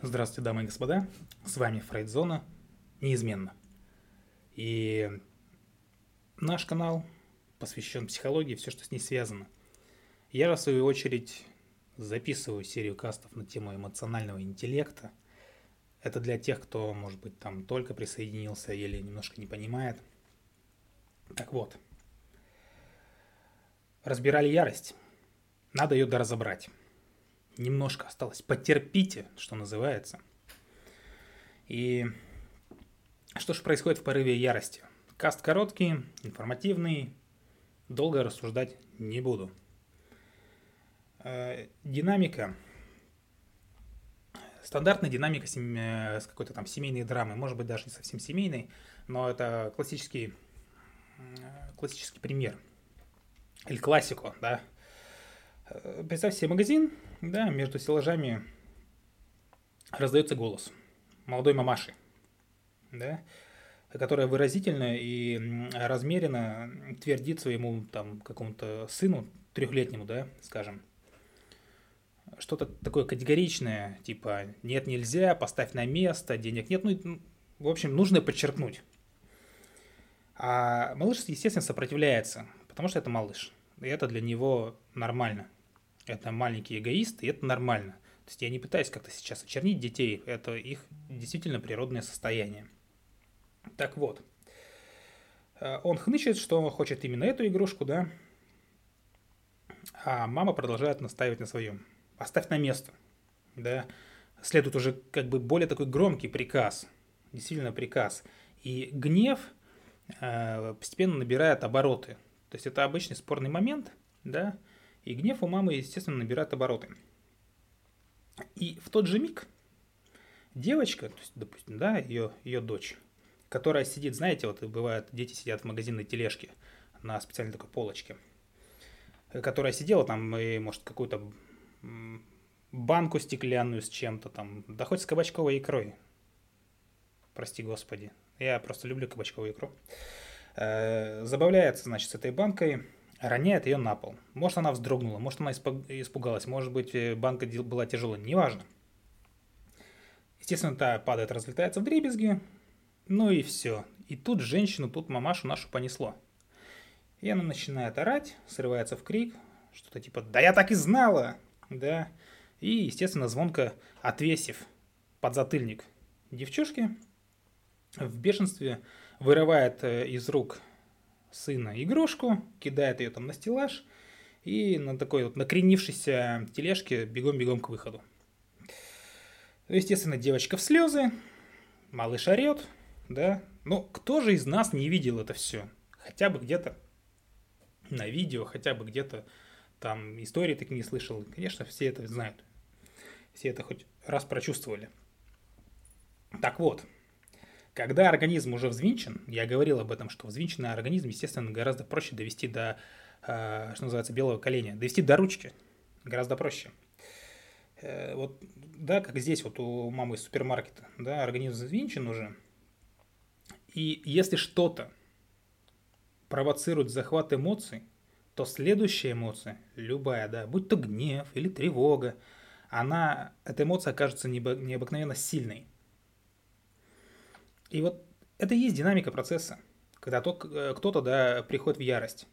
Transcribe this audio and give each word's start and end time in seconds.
Здравствуйте, 0.00 0.42
дамы 0.42 0.62
и 0.62 0.66
господа. 0.66 1.08
С 1.44 1.56
вами 1.56 1.80
Фрейдзона. 1.80 2.44
Неизменно. 3.00 3.52
И 4.54 5.10
наш 6.36 6.64
канал 6.66 7.04
посвящен 7.58 8.06
психологии, 8.06 8.54
все, 8.54 8.70
что 8.70 8.84
с 8.84 8.92
ней 8.92 9.00
связано. 9.00 9.48
Я, 10.30 10.54
в 10.54 10.60
свою 10.60 10.84
очередь, 10.84 11.44
записываю 11.96 12.62
серию 12.62 12.94
кастов 12.94 13.34
на 13.34 13.44
тему 13.44 13.74
эмоционального 13.74 14.40
интеллекта. 14.40 15.10
Это 16.00 16.20
для 16.20 16.38
тех, 16.38 16.60
кто, 16.60 16.94
может 16.94 17.18
быть, 17.18 17.36
там 17.40 17.64
только 17.64 17.92
присоединился 17.92 18.72
или 18.72 18.98
немножко 18.98 19.40
не 19.40 19.48
понимает. 19.48 20.00
Так 21.34 21.52
вот. 21.52 21.76
Разбирали 24.04 24.46
ярость. 24.46 24.94
Надо 25.72 25.96
ее 25.96 26.06
доразобрать 26.06 26.70
немножко 27.58 28.06
осталось. 28.06 28.40
Потерпите, 28.40 29.26
что 29.36 29.54
называется. 29.56 30.18
И 31.66 32.06
что 33.36 33.52
же 33.52 33.62
происходит 33.62 33.98
в 33.98 34.04
порыве 34.04 34.36
ярости? 34.36 34.82
Каст 35.16 35.42
короткий, 35.42 36.04
информативный, 36.22 37.12
долго 37.88 38.22
рассуждать 38.22 38.76
не 38.98 39.20
буду. 39.20 39.50
Э, 41.18 41.66
динамика. 41.84 42.54
Стандартная 44.62 45.10
динамика 45.10 45.46
с 45.46 46.26
какой-то 46.26 46.52
там 46.52 46.66
семейной 46.66 47.02
драмы, 47.02 47.36
может 47.36 47.56
быть 47.56 47.66
даже 47.66 47.86
не 47.86 47.90
совсем 47.90 48.20
семейной, 48.20 48.70
но 49.06 49.30
это 49.30 49.72
классический, 49.74 50.34
классический 51.76 52.20
пример. 52.20 52.56
Или 53.66 53.78
классику, 53.78 54.34
да. 54.40 54.60
Э, 55.70 56.04
представь 56.08 56.34
себе 56.34 56.48
магазин, 56.48 56.92
да, 57.20 57.50
между 57.50 57.78
стеллажами 57.78 58.42
раздается 59.90 60.34
голос 60.34 60.72
молодой 61.26 61.52
мамаши, 61.52 61.94
да, 62.90 63.22
которая 63.90 64.26
выразительно 64.26 64.96
и 64.96 65.68
размеренно 65.72 66.70
твердит 67.02 67.40
своему 67.40 67.84
там 67.92 68.20
какому-то 68.20 68.86
сыну 68.88 69.26
трехлетнему, 69.52 70.04
да, 70.04 70.26
скажем, 70.40 70.82
что-то 72.38 72.66
такое 72.66 73.04
категоричное, 73.04 73.98
типа 74.04 74.54
нет, 74.62 74.86
нельзя, 74.86 75.34
поставь 75.34 75.74
на 75.74 75.84
место, 75.84 76.38
денег 76.38 76.70
нет, 76.70 76.84
ну, 76.84 77.20
в 77.58 77.68
общем, 77.68 77.94
нужно 77.94 78.22
подчеркнуть. 78.22 78.82
А 80.34 80.94
малыш, 80.94 81.24
естественно, 81.26 81.62
сопротивляется, 81.62 82.46
потому 82.68 82.88
что 82.88 83.00
это 83.00 83.10
малыш, 83.10 83.52
и 83.80 83.88
это 83.88 84.06
для 84.06 84.20
него 84.20 84.78
нормально– 84.94 85.46
это 86.08 86.32
маленький 86.32 86.78
эгоист, 86.78 87.22
и 87.22 87.26
это 87.26 87.44
нормально. 87.44 87.92
То 88.24 88.30
есть 88.30 88.42
я 88.42 88.50
не 88.50 88.58
пытаюсь 88.58 88.90
как-то 88.90 89.10
сейчас 89.10 89.42
очернить 89.42 89.80
детей, 89.80 90.22
это 90.26 90.54
их 90.54 90.84
действительно 91.08 91.60
природное 91.60 92.02
состояние. 92.02 92.68
Так 93.76 93.96
вот, 93.96 94.22
э, 95.60 95.78
он 95.82 95.96
хнычет, 95.96 96.36
что 96.36 96.60
он 96.60 96.70
хочет 96.70 97.04
именно 97.04 97.24
эту 97.24 97.46
игрушку, 97.46 97.84
да, 97.84 98.08
а 100.04 100.26
мама 100.26 100.52
продолжает 100.52 101.00
настаивать 101.00 101.40
на 101.40 101.46
своем. 101.46 101.84
Оставь 102.16 102.48
на 102.48 102.58
место, 102.58 102.92
да. 103.56 103.86
Следует 104.42 104.76
уже 104.76 104.92
как 105.10 105.28
бы 105.28 105.40
более 105.40 105.66
такой 105.66 105.86
громкий 105.86 106.28
приказ, 106.28 106.86
действительно 107.32 107.72
приказ. 107.72 108.22
И 108.62 108.90
гнев 108.92 109.40
э, 110.20 110.74
постепенно 110.74 111.16
набирает 111.16 111.64
обороты. 111.64 112.16
То 112.50 112.54
есть 112.54 112.66
это 112.66 112.84
обычный 112.84 113.16
спорный 113.16 113.50
момент, 113.50 113.92
да, 114.24 114.56
и 115.08 115.14
гнев 115.14 115.42
у 115.42 115.46
мамы, 115.46 115.72
естественно, 115.72 116.18
набирает 116.18 116.52
обороты. 116.52 116.90
И 118.56 118.78
в 118.84 118.90
тот 118.90 119.06
же 119.06 119.18
миг 119.18 119.48
девочка, 120.54 121.08
то 121.08 121.16
есть, 121.16 121.32
допустим, 121.34 121.78
да, 121.78 121.96
ее, 121.96 122.30
ее 122.44 122.60
дочь, 122.60 122.94
которая 123.48 123.86
сидит, 123.86 124.14
знаете, 124.14 124.46
вот 124.46 124.62
бывает, 124.62 125.08
дети 125.12 125.32
сидят 125.32 125.62
в 125.62 125.64
магазинной 125.64 126.04
тележке 126.04 126.50
на 127.02 127.18
специальной 127.22 127.54
такой 127.54 127.70
полочке, 127.70 128.18
которая 129.32 129.72
сидела 129.72 130.04
там 130.04 130.36
и, 130.36 130.58
может, 130.58 130.82
какую-то 130.82 131.32
банку 132.70 133.18
стеклянную 133.18 133.80
с 133.80 133.88
чем-то 133.88 134.28
там, 134.28 134.62
да 134.68 134.84
хоть 134.84 135.00
с 135.00 135.06
кабачковой 135.06 135.56
икрой. 135.56 135.94
Прости 137.32 137.62
господи. 137.62 138.12
Я 138.38 138.60
просто 138.60 138.86
люблю 138.86 139.08
кабачковую 139.08 139.52
икру. 139.52 139.72
Э, 140.54 141.24
забавляется, 141.24 141.84
значит, 141.84 142.10
с 142.10 142.14
этой 142.14 142.30
банкой, 142.30 142.84
роняет 143.20 143.66
ее 143.66 143.76
на 143.76 143.94
пол. 143.94 144.14
Может, 144.34 144.58
она 144.58 144.72
вздрогнула, 144.72 145.18
может, 145.18 145.40
она 145.40 145.52
испугалась, 145.52 146.46
может 146.46 146.72
быть, 146.72 146.94
э, 146.94 147.14
банка 147.14 147.46
была 147.62 147.86
тяжелая, 147.86 148.20
неважно. 148.20 148.62
Естественно, 150.40 150.76
та 150.76 150.98
падает, 150.98 151.32
разлетается 151.32 151.80
в 151.80 151.84
дребезги, 151.84 152.40
ну 153.06 153.30
и 153.30 153.42
все. 153.42 153.84
И 154.06 154.16
тут 154.16 154.40
женщину, 154.40 154.88
тут 154.88 155.08
мамашу 155.08 155.46
нашу 155.46 155.68
понесло. 155.68 156.14
И 157.20 157.28
она 157.28 157.42
начинает 157.42 157.98
орать, 157.98 158.36
срывается 158.46 158.96
в 158.96 159.02
крик, 159.02 159.34
что-то 159.72 160.00
типа 160.00 160.22
«Да 160.22 160.40
я 160.40 160.52
так 160.52 160.70
и 160.70 160.74
знала!» 160.74 161.36
Да. 161.68 162.08
И, 162.60 162.70
естественно, 162.70 163.28
звонко 163.28 163.74
отвесив 164.00 164.64
подзатыльник 165.20 165.84
девчушки, 166.30 166.96
в 167.96 168.18
бешенстве 168.18 168.80
вырывает 169.20 169.82
э, 169.84 170.06
из 170.08 170.28
рук 170.28 170.60
сына 171.30 171.82
игрушку, 171.82 172.44
кидает 172.60 173.00
ее 173.00 173.10
там 173.10 173.26
на 173.26 173.32
стеллаж 173.32 173.84
и 174.44 174.78
на 174.78 174.98
такой 174.98 175.24
вот 175.24 175.36
накренившейся 175.36 176.48
тележке 176.54 177.04
бегом-бегом 177.04 177.60
к 177.60 177.68
выходу. 177.68 178.02
Естественно, 179.68 180.16
девочка 180.16 180.56
в 180.56 180.62
слезы, 180.62 181.10
малыш 181.90 182.28
орет, 182.28 182.66
да. 183.08 183.42
Но 183.64 183.82
кто 183.82 184.20
же 184.20 184.34
из 184.34 184.46
нас 184.46 184.72
не 184.72 184.88
видел 184.88 185.20
это 185.20 185.34
все? 185.34 185.68
Хотя 185.90 186.30
бы 186.30 186.38
где-то 186.38 186.78
на 187.90 188.06
видео, 188.08 188.44
хотя 188.44 188.74
бы 188.74 188.86
где-то 188.86 189.26
там 189.80 190.22
истории 190.22 190.54
такие 190.54 190.76
не 190.76 190.82
слышал. 190.82 191.24
Конечно, 191.34 191.64
все 191.64 191.86
это 191.86 192.06
знают. 192.06 192.42
Все 193.34 193.48
это 193.48 193.62
хоть 193.62 193.84
раз 194.06 194.24
прочувствовали. 194.24 194.88
Так 196.40 196.58
вот, 196.58 196.82
когда 197.78 198.08
организм 198.08 198.54
уже 198.54 198.68
взвинчен, 198.68 199.20
я 199.28 199.46
говорил 199.46 199.78
об 199.78 199.92
этом, 199.92 200.10
что 200.10 200.26
взвинченный 200.26 200.72
организм, 200.72 201.06
естественно, 201.06 201.52
гораздо 201.52 201.84
проще 201.84 202.16
довести 202.16 202.48
до, 202.48 202.76
э, 203.22 203.70
что 203.76 203.84
называется, 203.84 204.12
белого 204.12 204.38
коленя, 204.38 204.74
довести 204.74 205.00
до 205.00 205.16
ручки 205.16 205.52
гораздо 206.02 206.36
проще. 206.36 206.72
Э, 207.80 208.16
вот, 208.16 208.42
да, 208.56 209.00
как 209.00 209.16
здесь 209.20 209.44
вот 209.44 209.60
у 209.60 209.90
мамы 209.90 210.16
из 210.16 210.24
супермаркета, 210.24 210.88
да, 210.98 211.22
организм 211.22 211.52
взвинчен 211.52 212.08
уже, 212.08 212.34
и 213.74 214.02
если 214.04 214.34
что-то 214.34 214.90
провоцирует 216.28 216.90
захват 216.90 217.32
эмоций, 217.32 217.84
то 218.34 218.44
следующая 218.44 219.12
эмоция, 219.12 219.60
любая, 219.76 220.26
да, 220.26 220.48
будь 220.48 220.68
то 220.68 220.74
гнев 220.74 221.28
или 221.34 221.48
тревога, 221.48 222.16
она, 222.70 223.34
эта 223.44 223.62
эмоция 223.62 223.92
окажется 223.92 224.28
необыкновенно 224.28 225.14
сильной– 225.14 225.68
и 227.70 227.82
вот 227.82 228.04
это 228.38 228.54
и 228.54 228.58
есть 228.58 228.76
динамика 228.76 229.10
процесса, 229.10 229.58
когда 229.94 230.18
э, 230.18 230.74
кто-то 230.76 231.00
да, 231.00 231.42
приходит 231.42 231.78
в 231.78 231.82
ярость. 231.82 232.26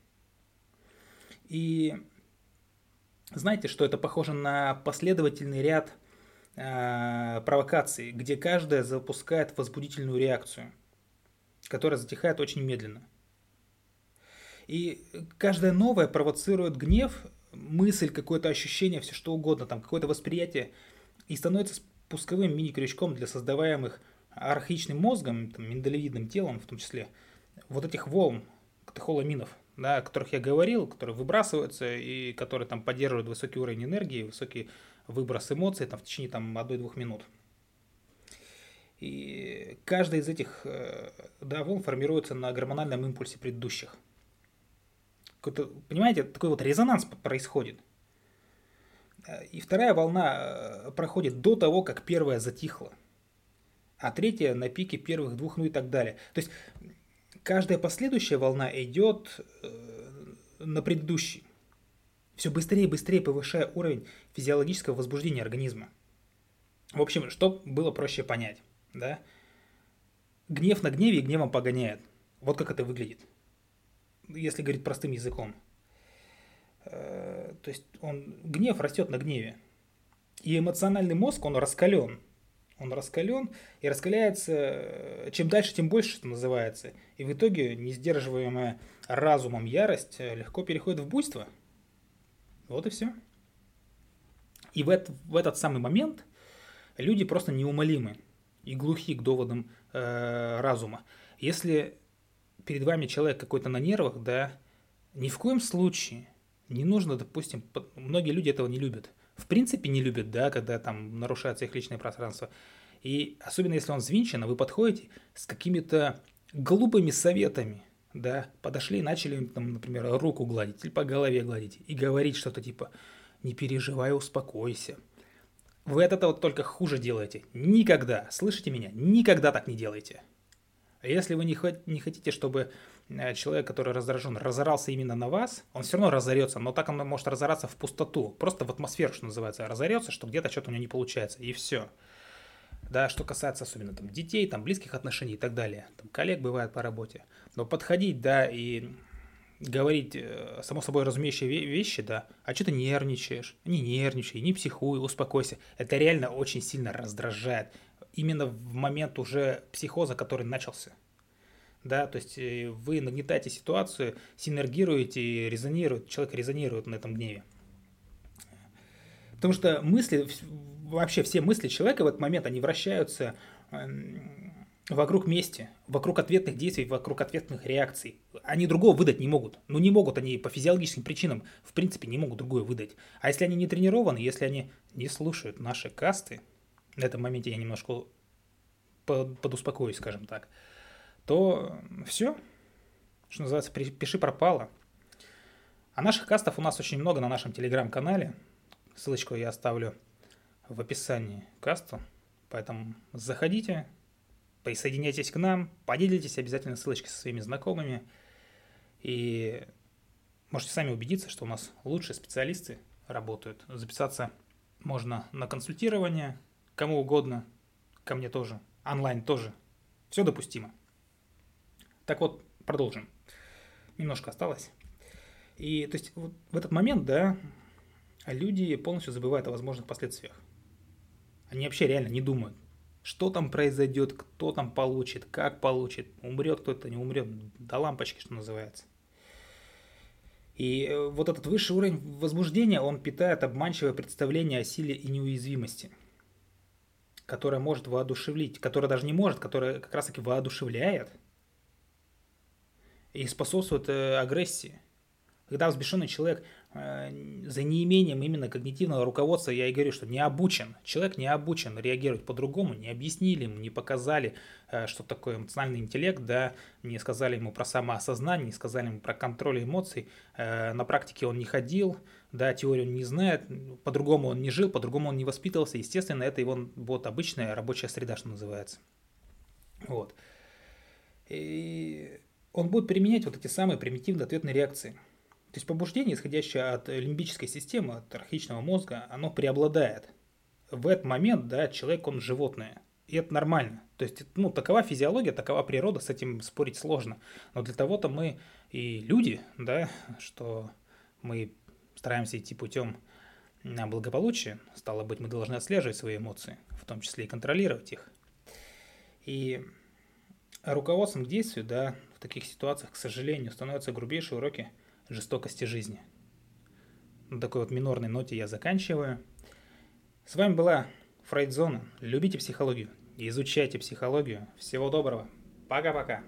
И 1.49 1.95
знаете, 3.33 3.67
что 3.67 3.85
это 3.85 3.97
похоже 3.97 4.33
на 4.33 4.75
последовательный 4.75 5.61
ряд 5.61 5.91
э, 6.55 7.41
провокаций, 7.45 8.11
где 8.11 8.37
каждая 8.37 8.83
запускает 8.83 9.57
возбудительную 9.57 10.19
реакцию, 10.19 10.71
которая 11.67 11.97
затихает 11.97 12.39
очень 12.39 12.61
медленно. 12.61 13.07
И 14.67 15.05
каждая 15.37 15.73
новая 15.73 16.07
провоцирует 16.07 16.77
гнев, 16.77 17.25
мысль, 17.51 18.09
какое-то 18.09 18.49
ощущение, 18.49 19.01
все 19.01 19.13
что 19.13 19.33
угодно, 19.33 19.65
там 19.65 19.81
какое-то 19.81 20.07
восприятие, 20.07 20.71
и 21.27 21.35
становится 21.35 21.75
спусковым 21.75 22.55
мини-крючком 22.55 23.15
для 23.15 23.27
создаваемых 23.27 23.99
архаичным 24.35 24.99
мозгом, 24.99 25.51
там, 25.51 25.69
миндалевидным 25.69 26.27
телом 26.27 26.59
в 26.59 26.65
том 26.65 26.77
числе, 26.77 27.07
вот 27.69 27.85
этих 27.85 28.07
волн, 28.07 28.43
катехоламинов, 28.85 29.55
да, 29.77 29.97
о 29.97 30.01
которых 30.01 30.33
я 30.33 30.39
говорил, 30.39 30.87
которые 30.87 31.15
выбрасываются 31.15 31.95
и 31.95 32.33
которые 32.33 32.67
там 32.67 32.81
поддерживают 32.81 33.27
высокий 33.27 33.59
уровень 33.59 33.85
энергии, 33.85 34.23
высокий 34.23 34.69
выброс 35.07 35.51
эмоций 35.51 35.87
там, 35.87 35.99
в 35.99 36.03
течение 36.03 36.29
там, 36.29 36.57
1-2 36.57 36.97
минут. 36.97 37.23
И 38.99 39.77
каждая 39.85 40.21
из 40.21 40.29
этих 40.29 40.61
э, 40.65 41.11
да, 41.41 41.63
волн 41.63 41.83
формируется 41.83 42.33
на 42.33 42.51
гормональном 42.51 43.05
импульсе 43.05 43.37
предыдущих. 43.37 43.95
Понимаете, 45.41 46.23
такой 46.23 46.49
вот 46.49 46.61
резонанс 46.61 47.05
происходит. 47.05 47.79
И 49.51 49.59
вторая 49.59 49.93
волна 49.93 50.37
э, 50.37 50.91
проходит 50.91 51.41
до 51.41 51.55
того, 51.55 51.83
как 51.83 52.03
первая 52.03 52.39
затихла 52.39 52.93
а 53.97 54.11
третья 54.11 54.53
на 54.53 54.69
пике 54.69 54.97
первых 54.97 55.35
двух, 55.35 55.57
ну 55.57 55.65
и 55.65 55.69
так 55.69 55.89
далее. 55.89 56.17
То 56.33 56.39
есть 56.39 56.51
каждая 57.43 57.77
последующая 57.77 58.37
волна 58.37 58.69
идет 58.83 59.39
э, 59.63 60.33
на 60.59 60.81
предыдущий. 60.81 61.43
Все 62.35 62.49
быстрее 62.49 62.83
и 62.83 62.87
быстрее 62.87 63.21
повышая 63.21 63.71
уровень 63.75 64.05
физиологического 64.33 64.95
возбуждения 64.95 65.41
организма. 65.41 65.89
В 66.91 67.01
общем, 67.01 67.29
что 67.29 67.61
было 67.65 67.91
проще 67.91 68.23
понять, 68.23 68.61
да? 68.93 69.19
Гнев 70.49 70.83
на 70.83 70.91
гневе 70.91 71.19
и 71.19 71.21
гневом 71.21 71.49
погоняет. 71.49 72.01
Вот 72.41 72.57
как 72.57 72.71
это 72.71 72.83
выглядит. 72.83 73.19
Если 74.27 74.61
говорить 74.61 74.83
простым 74.83 75.11
языком. 75.11 75.55
Э, 76.85 77.53
то 77.61 77.69
есть 77.69 77.85
он, 78.01 78.35
гнев 78.43 78.79
растет 78.79 79.09
на 79.09 79.17
гневе. 79.17 79.57
И 80.43 80.57
эмоциональный 80.57 81.15
мозг, 81.15 81.43
он 81.45 81.55
раскален. 81.55 82.19
Он 82.77 82.91
раскален 82.91 83.49
и 83.81 83.87
раскаляется, 83.87 84.53
э, 84.53 85.29
чем 85.31 85.47
дальше, 85.47 85.73
тем 85.73 85.87
больше, 85.87 86.11
что 86.11 86.27
называется. 86.27 86.91
И 87.17 87.23
в 87.23 87.31
итоге 87.31 87.75
несдерживаемая 87.75 88.79
разумом 89.07 89.65
ярость 89.65 90.17
э, 90.19 90.35
легко 90.35 90.63
переходит 90.63 90.99
в 90.99 91.07
буйство. 91.07 91.47
Вот 92.67 92.85
и 92.85 92.89
все. 92.89 93.13
И 94.73 94.83
в, 94.83 94.89
это, 94.89 95.13
в 95.25 95.37
этот 95.37 95.57
самый 95.57 95.79
момент 95.79 96.25
люди 96.97 97.23
просто 97.23 97.53
неумолимы 97.53 98.17
и 98.63 98.75
глухи 98.75 99.15
к 99.15 99.21
доводам 99.21 99.69
э, 99.93 100.59
разума. 100.59 101.03
Если 101.39 101.97
перед 102.65 102.83
вами 102.83 103.05
человек 103.05 103.39
какой-то 103.39 103.69
на 103.69 103.77
нервах, 103.77 104.21
да, 104.21 104.51
ни 105.13 105.29
в 105.29 105.37
коем 105.37 105.61
случае 105.61 106.27
не 106.67 106.83
нужно, 106.83 107.15
допустим, 107.15 107.63
многие 107.95 108.31
люди 108.31 108.49
этого 108.49 108.67
не 108.67 108.79
любят. 108.79 109.11
В 109.35 109.47
принципе 109.47 109.89
не 109.89 110.01
любят, 110.01 110.31
да, 110.31 110.49
когда 110.49 110.79
там 110.79 111.19
нарушается 111.19 111.65
их 111.65 111.75
личное 111.75 111.97
пространство. 111.97 112.49
И 113.03 113.37
особенно 113.41 113.73
если 113.73 113.91
он 113.91 113.99
взвинчен, 113.99 114.43
а 114.43 114.47
вы 114.47 114.55
подходите 114.55 115.09
с 115.33 115.45
какими-то 115.45 116.21
глупыми 116.53 117.11
советами, 117.11 117.83
да, 118.13 118.47
подошли 118.61 118.99
и 118.99 119.03
начали, 119.03 119.45
там, 119.45 119.73
например, 119.73 120.17
руку 120.17 120.45
гладить 120.45 120.83
или 120.83 120.91
по 120.91 121.03
голове 121.03 121.41
гладить 121.41 121.79
и 121.85 121.93
говорить 121.93 122.37
что-то 122.37 122.61
типа 122.61 122.91
«не 123.43 123.53
переживай, 123.53 124.15
успокойся». 124.15 124.97
Вы 125.83 126.03
от 126.03 126.13
этого 126.13 126.33
только 126.33 126.63
хуже 126.63 126.97
делаете. 126.97 127.43
Никогда, 127.53 128.27
слышите 128.31 128.71
меня, 128.71 128.89
никогда 128.93 129.51
так 129.51 129.67
не 129.67 129.75
делайте. 129.75 130.23
А 131.01 131.07
если 131.07 131.35
вы 131.35 131.45
не, 131.45 131.53
хотите, 131.53 132.31
чтобы 132.31 132.71
человек, 133.35 133.67
который 133.67 133.93
раздражен, 133.93 134.37
разорался 134.37 134.91
именно 134.91 135.15
на 135.15 135.29
вас, 135.29 135.63
он 135.73 135.83
все 135.83 135.97
равно 135.97 136.09
разорется, 136.09 136.59
но 136.59 136.71
так 136.71 136.89
он 136.89 136.97
может 136.97 137.27
разораться 137.27 137.67
в 137.67 137.75
пустоту, 137.75 138.29
просто 138.29 138.65
в 138.65 138.71
атмосферу, 138.71 139.13
что 139.13 139.25
называется, 139.25 139.67
разорется, 139.67 140.11
что 140.11 140.27
где-то 140.27 140.49
что-то 140.49 140.69
у 140.69 140.73
него 140.73 140.81
не 140.81 140.87
получается, 140.87 141.39
и 141.39 141.53
все. 141.53 141.89
Да, 142.89 143.09
что 143.09 143.23
касается 143.23 143.63
особенно 143.63 143.93
там 143.95 144.09
детей, 144.09 144.47
там 144.47 144.63
близких 144.63 144.93
отношений 144.93 145.33
и 145.33 145.37
так 145.37 145.53
далее, 145.53 145.87
там 145.97 146.07
коллег 146.09 146.41
бывает 146.41 146.71
по 146.71 146.81
работе. 146.81 147.25
Но 147.55 147.65
подходить, 147.65 148.21
да, 148.21 148.45
и 148.45 148.89
говорить 149.59 150.15
э, 150.15 150.61
само 150.63 150.81
собой 150.81 151.03
разумеющие 151.03 151.49
вещи, 151.49 152.01
да, 152.01 152.27
а 152.43 152.53
что 152.53 152.65
ты 152.65 152.71
нервничаешь? 152.71 153.55
Не 153.65 153.81
нервничай, 153.81 154.41
не 154.41 154.53
психуй, 154.53 155.03
успокойся. 155.03 155.57
Это 155.77 155.97
реально 155.97 156.29
очень 156.29 156.61
сильно 156.61 156.91
раздражает 156.91 157.69
именно 158.15 158.45
в 158.45 158.73
момент 158.73 159.19
уже 159.19 159.63
психоза, 159.71 160.15
который 160.15 160.45
начался. 160.45 160.91
Да, 161.85 162.07
то 162.07 162.15
есть 162.15 162.39
э, 162.39 162.69
вы 162.69 162.99
нагнетаете 162.99 163.51
ситуацию, 163.51 164.15
синергируете, 164.35 165.49
резонирует, 165.49 166.09
человек 166.09 166.33
резонирует 166.33 166.87
на 166.87 166.95
этом 166.95 167.13
гневе. 167.13 167.43
Потому 169.35 169.53
что 169.53 169.83
мысли, 169.83 170.27
вообще 170.83 171.21
все 171.21 171.41
мысли 171.41 171.67
человека 171.67 172.03
в 172.03 172.07
этот 172.07 172.19
момент, 172.19 172.47
они 172.47 172.59
вращаются 172.59 173.35
эм, 173.69 174.51
вокруг 174.89 175.27
мести, 175.27 175.69
вокруг 175.87 176.17
ответных 176.17 176.57
действий, 176.57 176.85
вокруг 176.85 177.21
ответных 177.21 177.67
реакций. 177.67 178.19
Они 178.43 178.65
другого 178.65 178.97
выдать 178.97 179.19
не 179.19 179.27
могут. 179.27 179.59
Ну 179.67 179.77
не 179.77 179.91
могут 179.91 180.17
они 180.17 180.39
по 180.39 180.49
физиологическим 180.49 181.03
причинам, 181.03 181.43
в 181.63 181.73
принципе, 181.73 182.07
не 182.07 182.17
могут 182.17 182.39
другое 182.39 182.63
выдать. 182.63 182.95
А 183.21 183.27
если 183.27 183.45
они 183.45 183.55
не 183.55 183.67
тренированы, 183.67 184.17
если 184.17 184.45
они 184.45 184.71
не 184.95 185.07
слушают 185.07 185.59
наши 185.59 185.91
касты, 185.91 186.41
на 186.95 187.05
этом 187.05 187.21
моменте 187.21 187.51
я 187.51 187.57
немножко 187.57 188.05
подуспокоюсь, 189.05 189.97
скажем 189.97 190.25
так, 190.25 190.47
то 191.25 191.77
все, 192.05 192.37
что 193.29 193.43
называется, 193.43 193.71
пиши 193.71 194.17
пропало. 194.17 194.69
А 195.93 196.01
наших 196.01 196.27
кастов 196.27 196.59
у 196.59 196.61
нас 196.61 196.79
очень 196.79 196.99
много 196.99 197.21
на 197.21 197.29
нашем 197.29 197.51
телеграм-канале. 197.51 198.33
Ссылочку 198.95 199.35
я 199.35 199.49
оставлю 199.49 199.95
в 200.69 200.79
описании 200.79 201.45
касту. 201.59 202.01
Поэтому 202.49 202.95
заходите, 203.13 203.87
присоединяйтесь 204.63 205.31
к 205.31 205.37
нам, 205.37 205.69
поделитесь 205.85 206.37
обязательно 206.37 206.75
ссылочкой 206.75 207.09
со 207.09 207.19
своими 207.19 207.39
знакомыми. 207.39 208.07
И 209.01 209.65
можете 210.51 210.73
сами 210.73 210.91
убедиться, 210.91 211.29
что 211.29 211.45
у 211.45 211.47
нас 211.47 211.71
лучшие 211.83 212.15
специалисты 212.15 212.79
работают. 213.07 213.63
Записаться 213.67 214.31
можно 214.79 215.27
на 215.31 215.47
консультирование, 215.47 216.39
кому 216.75 216.99
угодно, 216.99 217.45
ко 218.03 218.15
мне 218.15 218.29
тоже, 218.29 218.59
онлайн 218.83 219.21
тоже. 219.23 219.53
Все 220.09 220.23
допустимо. 220.23 220.73
Так 222.05 222.21
вот, 222.21 222.43
продолжим. 222.65 223.09
Немножко 223.97 224.31
осталось. 224.31 224.71
И 225.57 225.87
то 225.87 225.97
есть 225.97 226.11
вот 226.15 226.33
в 226.51 226.57
этот 226.57 226.71
момент, 226.71 227.05
да, 227.05 227.37
люди 228.25 228.75
полностью 228.75 229.13
забывают 229.13 229.47
о 229.47 229.51
возможных 229.51 229.87
последствиях. 229.87 230.39
Они 231.49 231.65
вообще 231.65 231.87
реально 231.87 232.09
не 232.09 232.21
думают, 232.21 232.55
что 233.01 233.29
там 233.29 233.49
произойдет, 233.49 234.13
кто 234.13 234.51
там 234.51 234.71
получит, 234.71 235.25
как 235.25 235.61
получит, 235.61 236.07
умрет 236.21 236.61
кто-то, 236.61 236.89
не 236.89 236.97
умрет, 236.97 237.27
до 237.59 237.77
лампочки, 237.77 238.19
что 238.19 238.33
называется. 238.33 238.83
И 240.55 240.85
э, 240.85 241.07
вот 241.09 241.29
этот 241.29 241.47
высший 241.47 241.75
уровень 241.75 241.99
возбуждения, 242.17 242.81
он 242.81 242.99
питает 242.99 243.43
обманчивое 243.43 243.93
представление 243.93 244.59
о 244.59 244.63
силе 244.63 244.95
и 244.95 245.07
неуязвимости– 245.09 245.91
которая 247.25 247.59
может 247.59 247.87
воодушевить, 247.87 248.59
которая 248.59 248.89
даже 248.89 249.05
не 249.05 249.13
может, 249.13 249.39
которая 249.39 249.79
как 249.79 249.93
раз-таки 249.93 250.21
воодушевляет 250.21 251.11
и 253.15 253.27
способствует 253.27 253.87
э, 253.87 254.17
агрессии. 254.17 254.81
Когда 255.47 255.69
взбешенный 255.69 256.07
человек 256.07 256.43
э, 256.73 257.43
за 257.47 257.63
неимением 257.63 258.21
именно 258.21 258.49
когнитивного 258.49 259.05
руководства, 259.05 259.51
я 259.51 259.67
и 259.67 259.73
говорю, 259.73 259.91
что 259.91 260.05
не 260.05 260.19
обучен, 260.19 260.75
человек 260.83 261.17
не 261.17 261.27
обучен 261.27 261.79
реагировать 261.79 262.25
по-другому, 262.25 262.73
не 262.73 262.89
объяснили 262.89 263.43
ему, 263.43 263.59
не 263.59 263.69
показали, 263.69 264.33
э, 264.69 264.87
что 264.87 265.03
такое 265.03 265.37
эмоциональный 265.37 265.79
интеллект, 265.79 266.25
да, 266.25 266.53
не 266.83 266.99
сказали 266.99 267.37
ему 267.37 267.53
про 267.53 267.63
самоосознание, 267.63 268.47
не 268.47 268.51
сказали 268.51 268.87
ему 268.87 268.99
про 268.99 269.13
контроль 269.13 269.63
эмоций, 269.63 270.09
на 270.37 270.83
практике 270.83 271.25
он 271.25 271.37
не 271.37 271.45
ходил, 271.45 271.97
да, 272.33 272.53
теорию 272.53 272.85
он 272.85 272.93
не 272.93 273.05
знает, 273.05 273.43
по-другому 273.83 274.29
он 274.29 274.41
не 274.41 274.49
жил, 274.49 274.69
по-другому 274.69 275.09
он 275.09 275.17
не 275.17 275.23
воспитывался, 275.23 275.77
естественно, 275.77 276.23
это 276.23 276.41
его 276.41 276.69
вот 276.75 277.07
обычная 277.07 277.55
рабочая 277.55 277.87
среда, 277.87 278.17
что 278.17 278.27
называется. 278.27 278.79
Вот. 279.87 280.13
И 281.29 282.19
он 282.55 282.69
будет 282.69 282.87
применять 282.87 283.25
вот 283.25 283.35
эти 283.35 283.47
самые 283.47 283.77
примитивные 283.77 284.23
ответные 284.23 284.53
реакции. 284.53 284.91
То 285.51 285.57
есть 285.57 285.67
побуждение, 285.67 286.15
исходящее 286.15 286.63
от 286.63 286.87
лимбической 286.87 287.49
системы, 287.49 287.95
от 287.95 288.15
архаичного 288.15 288.61
мозга, 288.61 289.07
оно 289.09 289.29
преобладает. 289.29 290.09
В 290.71 290.87
этот 290.87 291.03
момент, 291.03 291.47
да, 291.47 291.67
человек, 291.67 292.07
он 292.07 292.21
животное. 292.21 292.81
И 293.07 293.17
это 293.17 293.33
нормально. 293.33 293.83
То 293.97 294.03
есть, 294.03 294.23
ну, 294.35 294.49
такова 294.49 294.83
физиология, 294.83 295.33
такова 295.33 295.63
природа, 295.63 295.99
с 295.99 296.09
этим 296.09 296.39
спорить 296.39 296.77
сложно. 296.77 297.19
Но 297.53 297.61
для 297.61 297.73
того-то 297.73 298.07
мы 298.07 298.39
и 298.71 298.99
люди, 298.99 299.41
да, 299.57 299.89
что 300.17 300.71
мы 301.21 301.53
стараемся 301.95 302.37
идти 302.37 302.55
путем 302.55 302.97
благополучия, 303.63 304.59
стало 304.75 305.03
быть, 305.03 305.19
мы 305.19 305.27
должны 305.27 305.55
отслеживать 305.55 305.97
свои 305.97 306.17
эмоции, 306.17 306.57
в 306.69 306.85
том 306.85 307.01
числе 307.01 307.25
и 307.25 307.27
контролировать 307.27 307.91
их. 307.91 308.09
И 309.25 309.65
руководством 310.63 311.25
к 311.25 311.27
действию, 311.27 311.65
да, 311.65 311.95
таких 312.27 312.45
ситуациях, 312.45 312.91
к 312.91 312.95
сожалению, 312.95 313.51
становятся 313.51 313.91
грубейшие 313.91 314.37
уроки 314.37 314.71
жестокости 315.09 315.65
жизни. 315.65 316.01
На 317.29 317.39
такой 317.39 317.61
вот 317.61 317.71
минорной 317.71 318.09
ноте 318.09 318.35
я 318.35 318.47
заканчиваю. 318.47 319.23
С 320.25 320.35
вами 320.35 320.53
была 320.53 320.87
Фрейдзона. 321.25 321.85
Любите 322.01 322.37
психологию, 322.37 322.89
изучайте 323.17 323.79
психологию. 323.79 324.47
Всего 324.57 324.89
доброго. 324.89 325.27
Пока-пока. 325.67 326.23